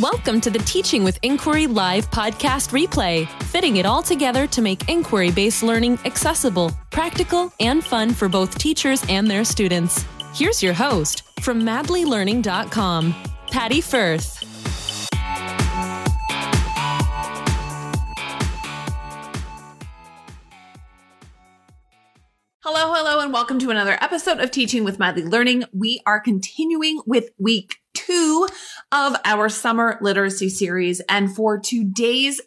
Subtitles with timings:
[0.00, 4.88] Welcome to the Teaching with Inquiry Live podcast replay, fitting it all together to make
[4.88, 10.06] inquiry based learning accessible, practical, and fun for both teachers and their students.
[10.34, 13.14] Here's your host from madlylearning.com,
[13.50, 14.42] Patty Firth.
[22.60, 25.64] Hello, hello, and welcome to another episode of Teaching with Madly Learning.
[25.74, 27.81] We are continuing with week
[28.12, 28.46] two
[28.90, 31.00] of our summer literacy series.
[31.08, 32.42] And for today's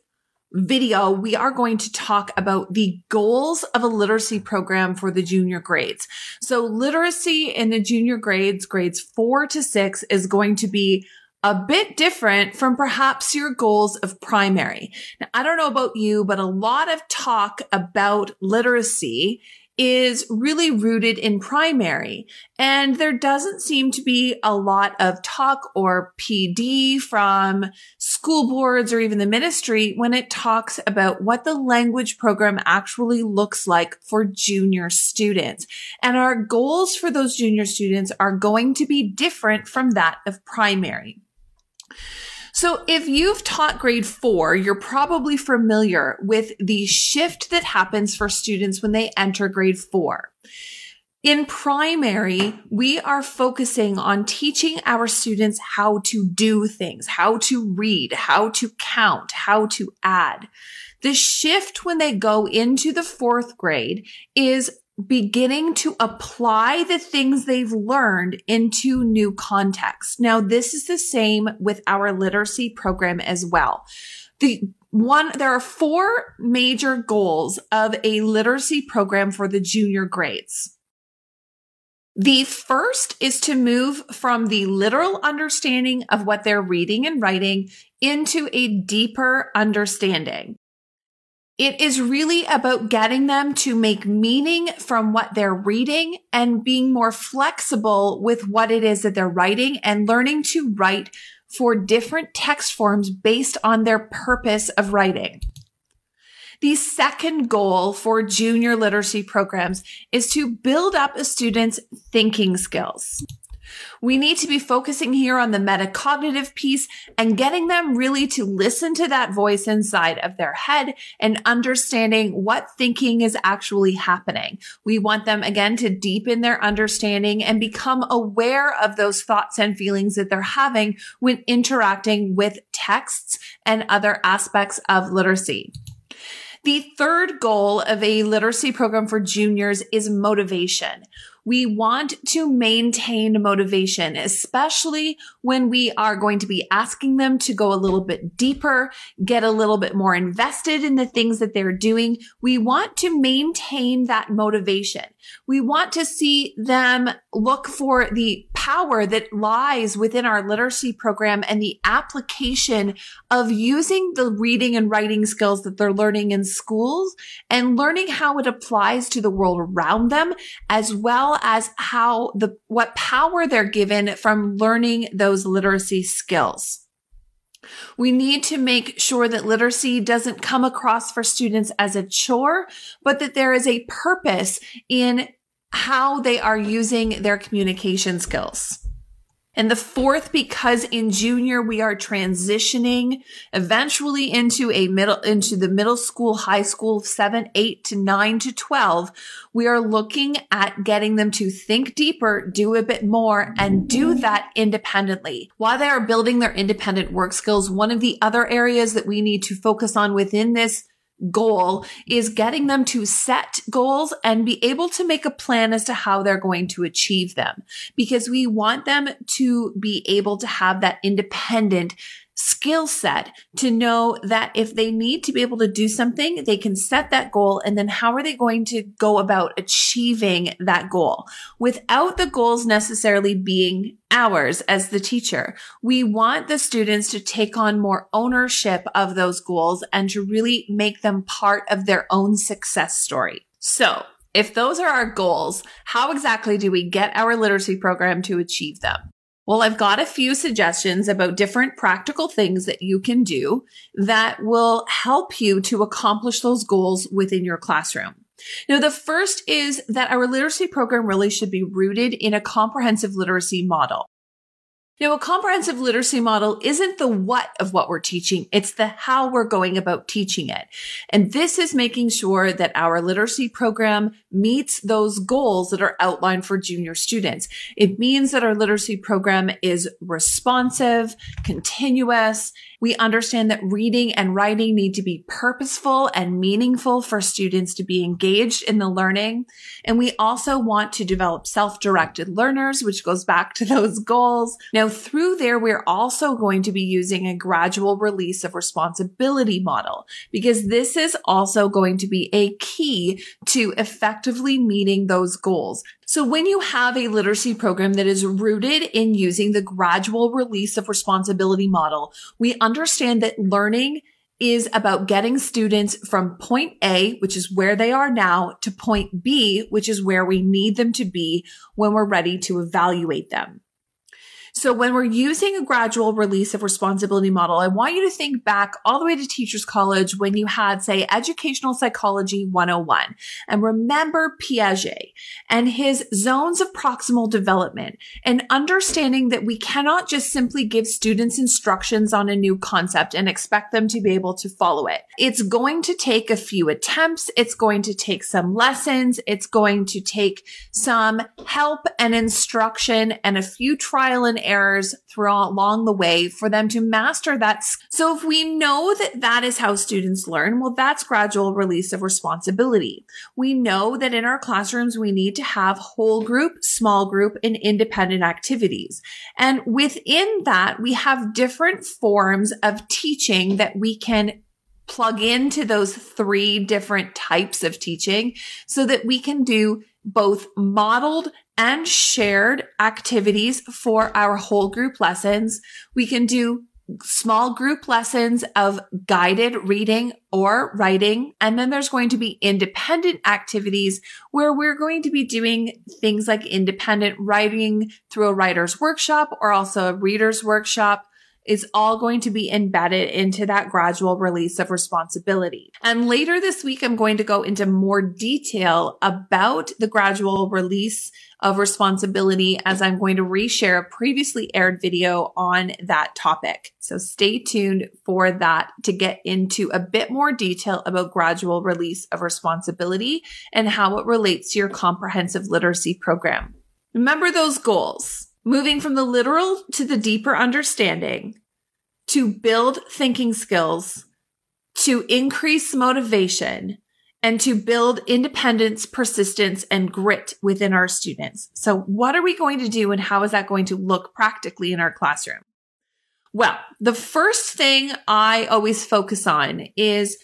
[0.51, 5.23] video, we are going to talk about the goals of a literacy program for the
[5.23, 6.07] junior grades.
[6.41, 11.07] So literacy in the junior grades, grades four to six is going to be
[11.41, 14.91] a bit different from perhaps your goals of primary.
[15.19, 19.41] Now, I don't know about you, but a lot of talk about literacy
[19.77, 22.27] is really rooted in primary.
[22.57, 27.65] And there doesn't seem to be a lot of talk or PD from
[27.97, 33.23] school boards or even the ministry when it talks about what the language program actually
[33.23, 35.67] looks like for junior students.
[36.01, 40.43] And our goals for those junior students are going to be different from that of
[40.45, 41.19] primary.
[42.55, 48.29] So if you've taught grade four, you're probably familiar with the shift that happens for
[48.29, 50.31] students when they enter grade four.
[51.21, 57.73] In primary, we are focusing on teaching our students how to do things, how to
[57.73, 60.47] read, how to count, how to add.
[61.01, 67.45] The shift when they go into the fourth grade is beginning to apply the things
[67.45, 70.19] they've learned into new contexts.
[70.19, 73.83] Now, this is the same with our literacy program as well.
[74.39, 74.61] The
[74.91, 80.77] one, there are four major goals of a literacy program for the junior grades.
[82.15, 87.67] The first is to move from the literal understanding of what they're reading and writing
[87.99, 90.55] into a deeper understanding.
[91.57, 96.91] It is really about getting them to make meaning from what they're reading and being
[96.91, 101.11] more flexible with what it is that they're writing and learning to write
[101.47, 105.39] for different text forms based on their purpose of writing.
[106.59, 109.81] The second goal for junior literacy programs
[110.11, 111.79] is to build up a student's
[112.11, 113.25] thinking skills.
[114.01, 116.87] We need to be focusing here on the metacognitive piece
[117.17, 122.43] and getting them really to listen to that voice inside of their head and understanding
[122.43, 124.59] what thinking is actually happening.
[124.83, 129.77] We want them again to deepen their understanding and become aware of those thoughts and
[129.77, 135.71] feelings that they're having when interacting with texts and other aspects of literacy.
[136.63, 141.03] The third goal of a literacy program for juniors is motivation.
[141.45, 147.53] We want to maintain motivation, especially when we are going to be asking them to
[147.53, 148.91] go a little bit deeper,
[149.23, 152.17] get a little bit more invested in the things that they're doing.
[152.41, 155.05] We want to maintain that motivation.
[155.47, 161.43] We want to see them look for the power that lies within our literacy program
[161.47, 162.95] and the application
[163.29, 167.15] of using the reading and writing skills that they're learning in schools
[167.47, 170.33] and learning how it applies to the world around them,
[170.67, 176.87] as well as how the, what power they're given from learning those literacy skills.
[177.97, 182.67] We need to make sure that literacy doesn't come across for students as a chore,
[183.03, 184.59] but that there is a purpose
[184.89, 185.27] in
[185.75, 188.79] how they are using their communication skills.
[189.57, 193.21] And the fourth, because in junior, we are transitioning
[193.53, 198.53] eventually into a middle, into the middle school, high school, seven, eight to nine to
[198.53, 199.11] 12.
[199.53, 204.15] We are looking at getting them to think deeper, do a bit more and do
[204.15, 205.51] that independently.
[205.57, 209.21] While they are building their independent work skills, one of the other areas that we
[209.21, 210.85] need to focus on within this
[211.31, 215.83] goal is getting them to set goals and be able to make a plan as
[215.85, 217.63] to how they're going to achieve them.
[217.95, 221.95] Because we want them to be able to have that independent
[222.35, 226.57] skill set to know that if they need to be able to do something, they
[226.57, 227.61] can set that goal.
[227.65, 231.25] And then how are they going to go about achieving that goal
[231.59, 235.55] without the goals necessarily being ours as the teacher?
[235.81, 240.65] We want the students to take on more ownership of those goals and to really
[240.69, 243.45] make them part of their own success story.
[243.59, 248.39] So if those are our goals, how exactly do we get our literacy program to
[248.39, 248.97] achieve them?
[249.47, 253.63] Well, I've got a few suggestions about different practical things that you can do
[253.93, 258.15] that will help you to accomplish those goals within your classroom.
[258.67, 263.15] Now, the first is that our literacy program really should be rooted in a comprehensive
[263.15, 264.09] literacy model.
[264.99, 268.47] Now, a comprehensive literacy model isn't the what of what we're teaching.
[268.53, 270.67] It's the how we're going about teaching it.
[271.09, 276.45] And this is making sure that our literacy program meets those goals that are outlined
[276.45, 277.49] for junior students.
[277.75, 284.75] It means that our literacy program is responsive, continuous, we understand that reading and writing
[284.75, 289.45] need to be purposeful and meaningful for students to be engaged in the learning.
[289.83, 294.57] And we also want to develop self-directed learners, which goes back to those goals.
[294.73, 300.05] Now through there, we're also going to be using a gradual release of responsibility model
[300.31, 305.83] because this is also going to be a key to effectively meeting those goals.
[306.07, 310.77] So when you have a literacy program that is rooted in using the gradual release
[310.77, 314.01] of responsibility model, we understand that learning
[314.39, 319.23] is about getting students from point A, which is where they are now, to point
[319.23, 321.43] B, which is where we need them to be
[321.73, 323.61] when we're ready to evaluate them.
[324.57, 328.45] So when we're using a gradual release of responsibility model, I want you to think
[328.45, 333.15] back all the way to teachers college when you had, say, educational psychology 101
[333.49, 335.11] and remember Piaget
[335.49, 341.37] and his zones of proximal development and understanding that we cannot just simply give students
[341.37, 345.01] instructions on a new concept and expect them to be able to follow it.
[345.17, 347.29] It's going to take a few attempts.
[347.35, 349.19] It's going to take some lessons.
[349.27, 355.49] It's going to take some help and instruction and a few trial and errors throughout
[355.49, 357.63] along the way for them to master that.
[357.91, 362.01] So if we know that that is how students learn, well, that's gradual release of
[362.01, 363.05] responsibility.
[363.35, 367.55] We know that in our classrooms, we need to have whole group, small group, and
[367.55, 369.01] independent activities.
[369.37, 374.43] And within that, we have different forms of teaching that we can
[374.87, 378.35] plug into those three different types of teaching
[378.67, 385.61] so that we can do both modeled and shared activities for our whole group lessons.
[385.95, 386.63] We can do
[387.03, 391.33] small group lessons of guided reading or writing.
[391.41, 396.27] And then there's going to be independent activities where we're going to be doing things
[396.27, 401.05] like independent writing through a writer's workshop or also a reader's workshop
[401.45, 405.71] is all going to be embedded into that gradual release of responsibility.
[405.81, 411.11] And later this week, I'm going to go into more detail about the gradual release
[411.41, 416.71] of responsibility as I'm going to reshare a previously aired video on that topic.
[416.79, 422.05] So stay tuned for that to get into a bit more detail about gradual release
[422.11, 423.21] of responsibility
[423.53, 426.55] and how it relates to your comprehensive literacy program.
[426.93, 431.35] Remember those goals moving from the literal to the deeper understanding,
[432.07, 434.05] to build thinking skills,
[434.75, 436.77] to increase motivation,
[437.23, 441.49] and to build independence, persistence, and grit within our students.
[441.55, 444.71] So what are we going to do and how is that going to look practically
[444.71, 445.41] in our classroom?
[446.33, 450.19] Well, the first thing I always focus on is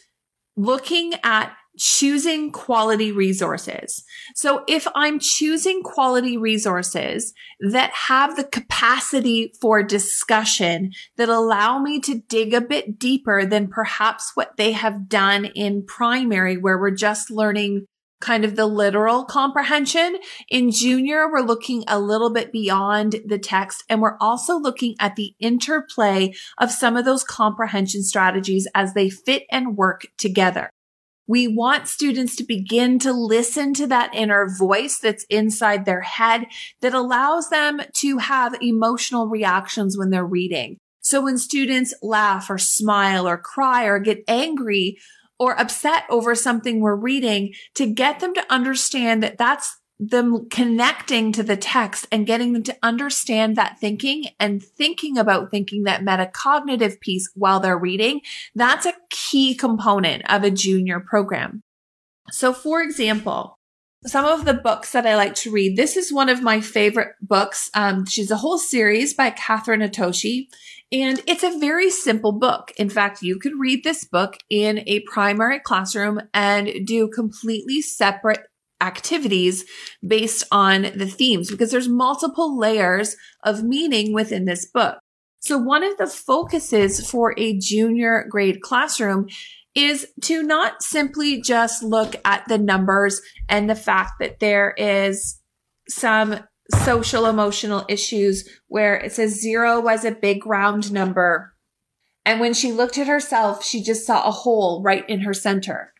[0.55, 4.03] looking at choosing quality resources.
[4.35, 11.99] So if I'm choosing quality resources that have the capacity for discussion that allow me
[12.01, 16.91] to dig a bit deeper than perhaps what they have done in primary where we're
[16.91, 17.85] just learning
[18.19, 20.17] kind of the literal comprehension.
[20.47, 25.15] In junior, we're looking a little bit beyond the text and we're also looking at
[25.15, 30.69] the interplay of some of those comprehension strategies as they fit and work together.
[31.31, 36.47] We want students to begin to listen to that inner voice that's inside their head
[36.81, 40.75] that allows them to have emotional reactions when they're reading.
[40.99, 44.97] So when students laugh or smile or cry or get angry
[45.39, 51.31] or upset over something we're reading, to get them to understand that that's them connecting
[51.31, 56.01] to the text and getting them to understand that thinking and thinking about thinking that
[56.01, 58.21] metacognitive piece while they're reading,
[58.55, 61.61] that's a key component of a junior program.
[62.31, 63.59] So for example,
[64.07, 67.13] some of the books that I like to read, this is one of my favorite
[67.21, 67.69] books.
[67.75, 70.47] Um, she's a whole series by Kathryn Otoshi,
[70.91, 72.71] And it's a very simple book.
[72.77, 78.47] In fact, you could read this book in a primary classroom and do completely separate
[78.81, 79.63] activities
[80.05, 84.97] based on the themes because there's multiple layers of meaning within this book.
[85.39, 89.27] So one of the focuses for a junior grade classroom
[89.73, 95.39] is to not simply just look at the numbers and the fact that there is
[95.87, 96.39] some
[96.83, 101.53] social emotional issues where it says zero was a big round number.
[102.25, 105.93] And when she looked at herself, she just saw a hole right in her center.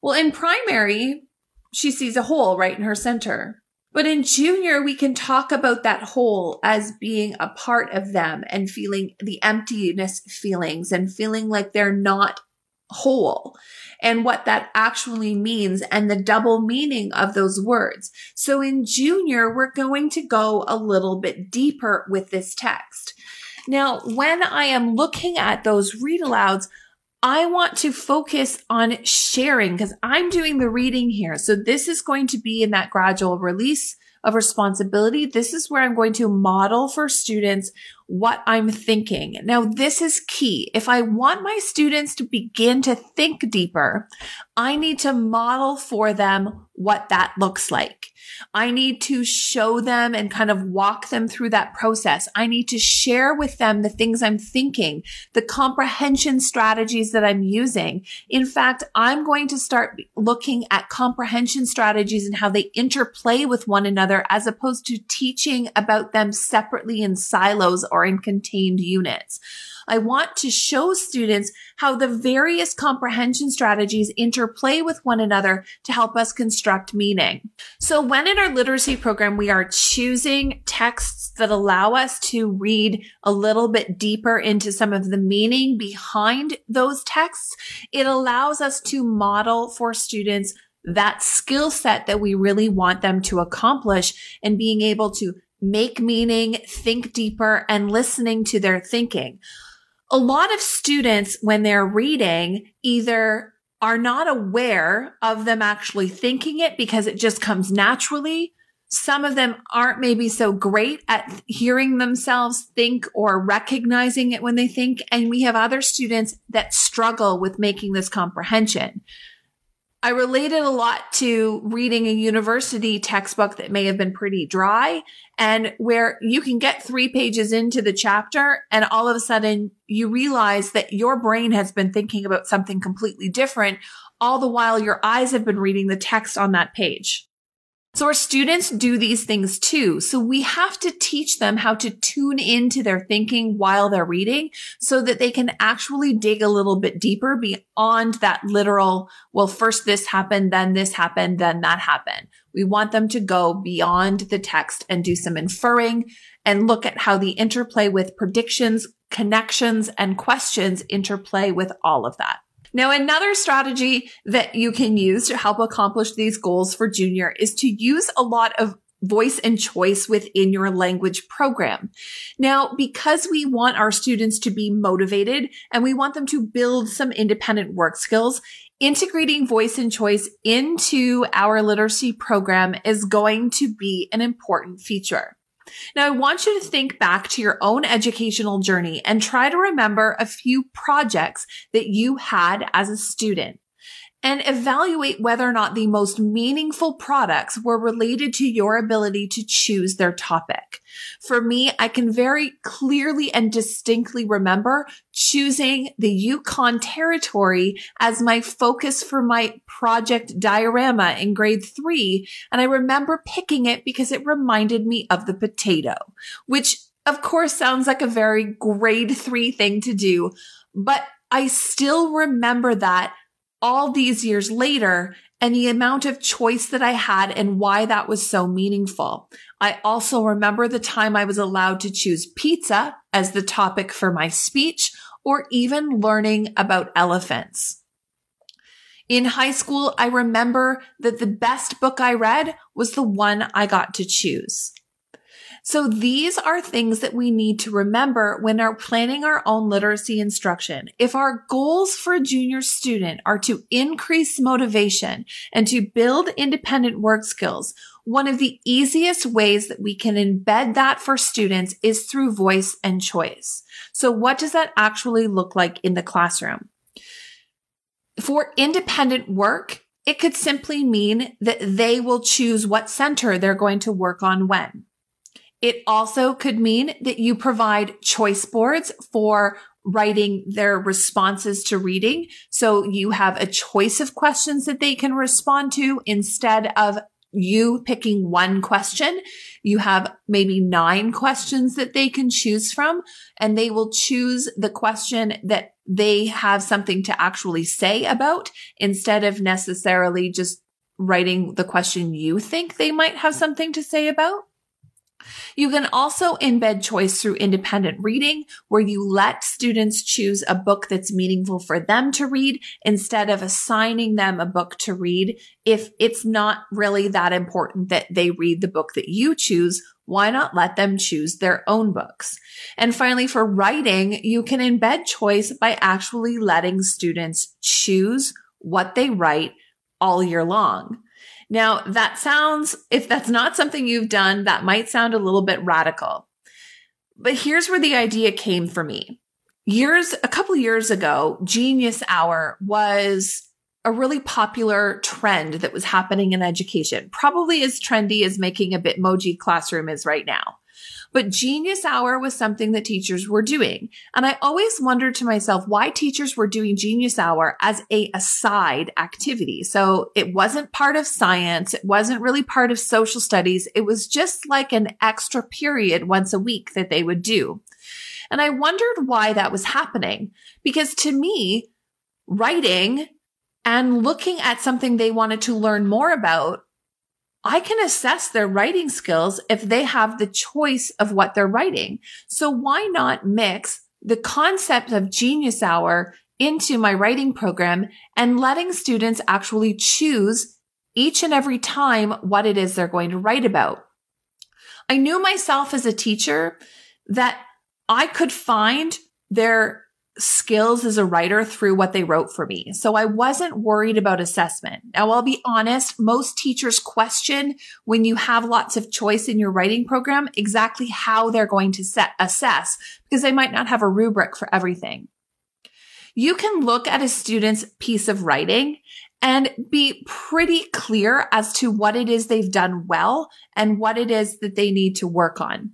[0.00, 1.22] Well, in primary,
[1.72, 3.62] she sees a hole right in her center.
[3.92, 8.42] But in junior, we can talk about that hole as being a part of them
[8.48, 12.40] and feeling the emptiness feelings and feeling like they're not
[12.92, 13.56] whole
[14.00, 18.10] and what that actually means and the double meaning of those words.
[18.34, 23.14] So in junior, we're going to go a little bit deeper with this text.
[23.68, 26.68] Now, when I am looking at those read alouds,
[27.22, 31.36] I want to focus on sharing because I'm doing the reading here.
[31.36, 35.26] So this is going to be in that gradual release of responsibility.
[35.26, 37.70] This is where I'm going to model for students
[38.12, 39.38] what I'm thinking.
[39.42, 40.70] Now, this is key.
[40.74, 44.06] If I want my students to begin to think deeper,
[44.54, 48.08] I need to model for them what that looks like.
[48.54, 52.28] I need to show them and kind of walk them through that process.
[52.34, 55.02] I need to share with them the things I'm thinking,
[55.32, 58.04] the comprehension strategies that I'm using.
[58.28, 63.68] In fact, I'm going to start looking at comprehension strategies and how they interplay with
[63.68, 69.40] one another as opposed to teaching about them separately in silos or in contained units.
[69.88, 75.92] I want to show students how the various comprehension strategies interplay with one another to
[75.92, 77.50] help us construct meaning.
[77.80, 83.04] So when in our literacy program, we are choosing texts that allow us to read
[83.22, 87.56] a little bit deeper into some of the meaning behind those texts,
[87.92, 90.54] it allows us to model for students
[90.84, 96.00] that skill set that we really want them to accomplish and being able to make
[96.00, 99.38] meaning, think deeper, and listening to their thinking.
[100.10, 106.60] A lot of students, when they're reading, either are not aware of them actually thinking
[106.60, 108.52] it because it just comes naturally.
[108.88, 114.54] Some of them aren't maybe so great at hearing themselves think or recognizing it when
[114.54, 115.02] they think.
[115.10, 119.00] And we have other students that struggle with making this comprehension.
[120.04, 125.02] I related a lot to reading a university textbook that may have been pretty dry
[125.38, 129.70] and where you can get three pages into the chapter and all of a sudden
[129.86, 133.78] you realize that your brain has been thinking about something completely different
[134.20, 137.28] all the while your eyes have been reading the text on that page.
[137.94, 140.00] So our students do these things too.
[140.00, 144.48] So we have to teach them how to tune into their thinking while they're reading
[144.80, 149.84] so that they can actually dig a little bit deeper beyond that literal, well, first
[149.84, 152.28] this happened, then this happened, then that happened.
[152.54, 156.06] We want them to go beyond the text and do some inferring
[156.46, 162.16] and look at how the interplay with predictions, connections, and questions interplay with all of
[162.16, 162.38] that.
[162.72, 167.54] Now, another strategy that you can use to help accomplish these goals for junior is
[167.56, 171.90] to use a lot of voice and choice within your language program.
[172.38, 176.88] Now, because we want our students to be motivated and we want them to build
[176.88, 178.40] some independent work skills,
[178.78, 185.36] integrating voice and choice into our literacy program is going to be an important feature.
[185.96, 189.56] Now, I want you to think back to your own educational journey and try to
[189.56, 193.58] remember a few projects that you had as a student
[194.22, 199.44] and evaluate whether or not the most meaningful products were related to your ability to
[199.44, 200.80] choose their topic.
[201.20, 208.40] For me, I can very clearly and distinctly remember choosing the Yukon territory as my
[208.40, 212.28] focus for my project diorama in grade three.
[212.50, 215.94] And I remember picking it because it reminded me of the potato,
[216.46, 220.30] which of course sounds like a very grade three thing to do,
[220.74, 223.14] but I still remember that
[223.62, 228.08] all these years later and the amount of choice that I had and why that
[228.08, 229.30] was so meaningful.
[229.60, 234.12] I also remember the time I was allowed to choose pizza as the topic for
[234.12, 234.92] my speech
[235.24, 237.82] or even learning about elephants.
[239.08, 243.66] In high school, I remember that the best book I read was the one I
[243.66, 244.72] got to choose.
[245.64, 250.18] So these are things that we need to remember when are planning our own literacy
[250.18, 250.88] instruction.
[250.98, 257.00] If our goals for a junior student are to increase motivation and to build independent
[257.00, 262.06] work skills, one of the easiest ways that we can embed that for students is
[262.06, 263.62] through voice and choice.
[263.92, 266.70] So what does that actually look like in the classroom?
[268.20, 273.78] For independent work, it could simply mean that they will choose what center they're going
[273.80, 274.86] to work on when.
[275.62, 282.26] It also could mean that you provide choice boards for writing their responses to reading.
[282.50, 286.98] So you have a choice of questions that they can respond to instead of
[287.32, 289.20] you picking one question.
[289.62, 293.02] You have maybe nine questions that they can choose from
[293.40, 299.24] and they will choose the question that they have something to actually say about instead
[299.24, 300.62] of necessarily just
[300.98, 304.42] writing the question you think they might have something to say about.
[305.56, 310.88] You can also embed choice through independent reading, where you let students choose a book
[310.88, 315.38] that's meaningful for them to read instead of assigning them a book to read.
[315.64, 320.30] If it's not really that important that they read the book that you choose, why
[320.30, 322.38] not let them choose their own books?
[322.76, 329.10] And finally, for writing, you can embed choice by actually letting students choose what they
[329.10, 329.52] write
[330.00, 331.01] all year long.
[331.52, 335.62] Now that sounds, if that's not something you've done, that might sound a little bit
[335.62, 336.26] radical.
[337.14, 339.20] But here's where the idea came for me.
[339.66, 343.50] Years, a couple years ago, Genius Hour was
[343.84, 348.80] a really popular trend that was happening in education, probably as trendy as making a
[348.80, 350.56] Bitmoji classroom is right now.
[351.12, 353.88] But Genius Hour was something that teachers were doing.
[354.14, 358.92] And I always wondered to myself why teachers were doing Genius Hour as a aside
[358.96, 359.62] activity.
[359.62, 361.74] So it wasn't part of science.
[361.74, 363.68] It wasn't really part of social studies.
[363.74, 367.60] It was just like an extra period once a week that they would do.
[368.30, 370.30] And I wondered why that was happening
[370.64, 371.68] because to me,
[372.26, 373.08] writing
[373.64, 376.60] and looking at something they wanted to learn more about
[377.44, 381.98] I can assess their writing skills if they have the choice of what they're writing.
[382.28, 388.72] So why not mix the concept of genius hour into my writing program and letting
[388.72, 390.58] students actually choose
[390.94, 393.84] each and every time what it is they're going to write about.
[394.88, 396.58] I knew myself as a teacher
[397.06, 397.40] that
[397.88, 398.96] I could find
[399.30, 399.81] their
[400.18, 402.72] skills as a writer through what they wrote for me.
[402.72, 404.82] So I wasn't worried about assessment.
[404.94, 407.54] Now I'll be honest, most teachers question
[407.84, 411.84] when you have lots of choice in your writing program exactly how they're going to
[411.84, 412.76] set assess
[413.08, 415.08] because they might not have a rubric for everything.
[416.14, 418.78] You can look at a student's piece of writing
[419.22, 424.10] and be pretty clear as to what it is they've done well and what it
[424.10, 425.70] is that they need to work on.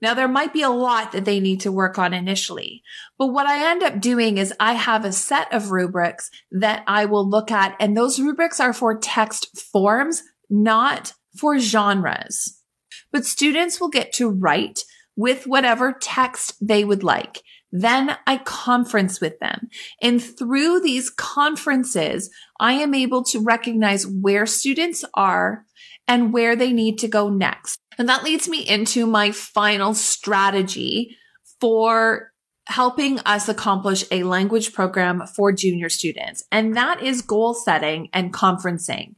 [0.00, 2.82] Now there might be a lot that they need to work on initially,
[3.18, 7.04] but what I end up doing is I have a set of rubrics that I
[7.04, 12.62] will look at and those rubrics are for text forms, not for genres.
[13.10, 14.84] But students will get to write
[15.16, 17.42] with whatever text they would like.
[17.70, 19.68] Then I conference with them.
[20.00, 25.66] And through these conferences, I am able to recognize where students are
[26.06, 27.78] and where they need to go next.
[27.98, 31.16] And that leads me into my final strategy
[31.60, 32.32] for
[32.66, 36.44] helping us accomplish a language program for junior students.
[36.52, 39.14] And that is goal setting and conferencing.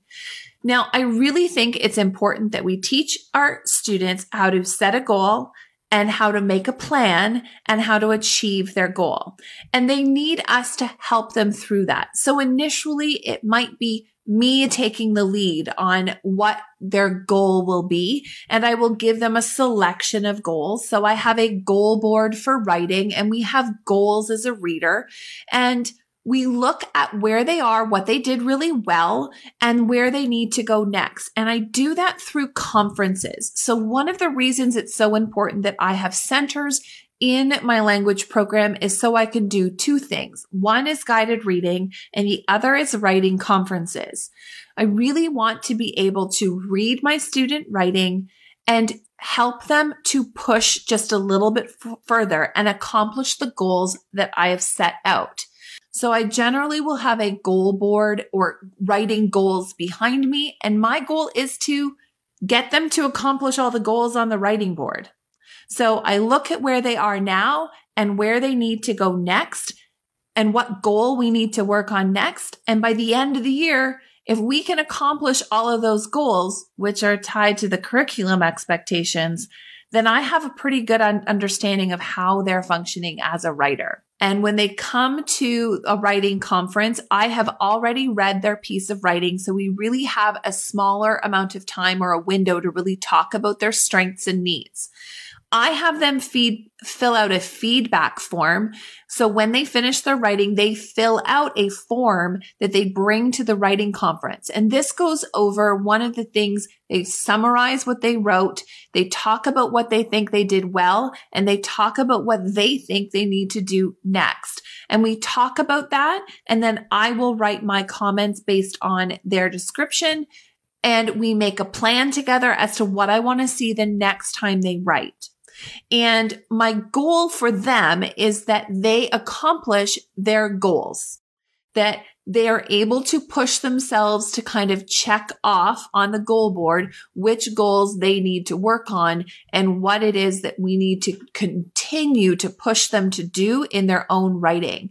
[0.62, 5.00] Now, I really think it's important that we teach our students how to set a
[5.00, 5.50] goal
[5.90, 9.36] and how to make a plan and how to achieve their goal.
[9.72, 12.10] And they need us to help them through that.
[12.14, 18.24] So initially it might be me taking the lead on what their goal will be.
[18.48, 20.88] And I will give them a selection of goals.
[20.88, 25.08] So I have a goal board for writing and we have goals as a reader
[25.50, 25.90] and
[26.24, 30.52] we look at where they are, what they did really well, and where they need
[30.52, 31.30] to go next.
[31.34, 33.50] And I do that through conferences.
[33.56, 36.80] So one of the reasons it's so important that I have centers
[37.20, 40.46] in my language program is so I can do two things.
[40.50, 44.30] One is guided reading and the other is writing conferences.
[44.76, 48.30] I really want to be able to read my student writing
[48.66, 53.98] and help them to push just a little bit f- further and accomplish the goals
[54.14, 55.44] that I have set out.
[55.90, 60.56] So I generally will have a goal board or writing goals behind me.
[60.62, 61.96] And my goal is to
[62.46, 65.10] get them to accomplish all the goals on the writing board.
[65.70, 69.74] So I look at where they are now and where they need to go next
[70.34, 72.58] and what goal we need to work on next.
[72.66, 76.66] And by the end of the year, if we can accomplish all of those goals,
[76.76, 79.48] which are tied to the curriculum expectations,
[79.92, 84.04] then I have a pretty good understanding of how they're functioning as a writer.
[84.20, 89.02] And when they come to a writing conference, I have already read their piece of
[89.02, 89.38] writing.
[89.38, 93.34] So we really have a smaller amount of time or a window to really talk
[93.34, 94.90] about their strengths and needs.
[95.52, 98.72] I have them feed, fill out a feedback form.
[99.08, 103.42] So when they finish their writing, they fill out a form that they bring to
[103.42, 104.48] the writing conference.
[104.48, 108.62] And this goes over one of the things they summarize what they wrote.
[108.94, 112.78] They talk about what they think they did well and they talk about what they
[112.78, 114.62] think they need to do next.
[114.88, 116.24] And we talk about that.
[116.46, 120.26] And then I will write my comments based on their description
[120.82, 124.32] and we make a plan together as to what I want to see the next
[124.32, 125.28] time they write.
[125.90, 131.20] And my goal for them is that they accomplish their goals.
[131.74, 136.52] that they are able to push themselves to kind of check off on the goal
[136.52, 141.02] board which goals they need to work on and what it is that we need
[141.02, 144.90] to continue to push them to do in their own writing.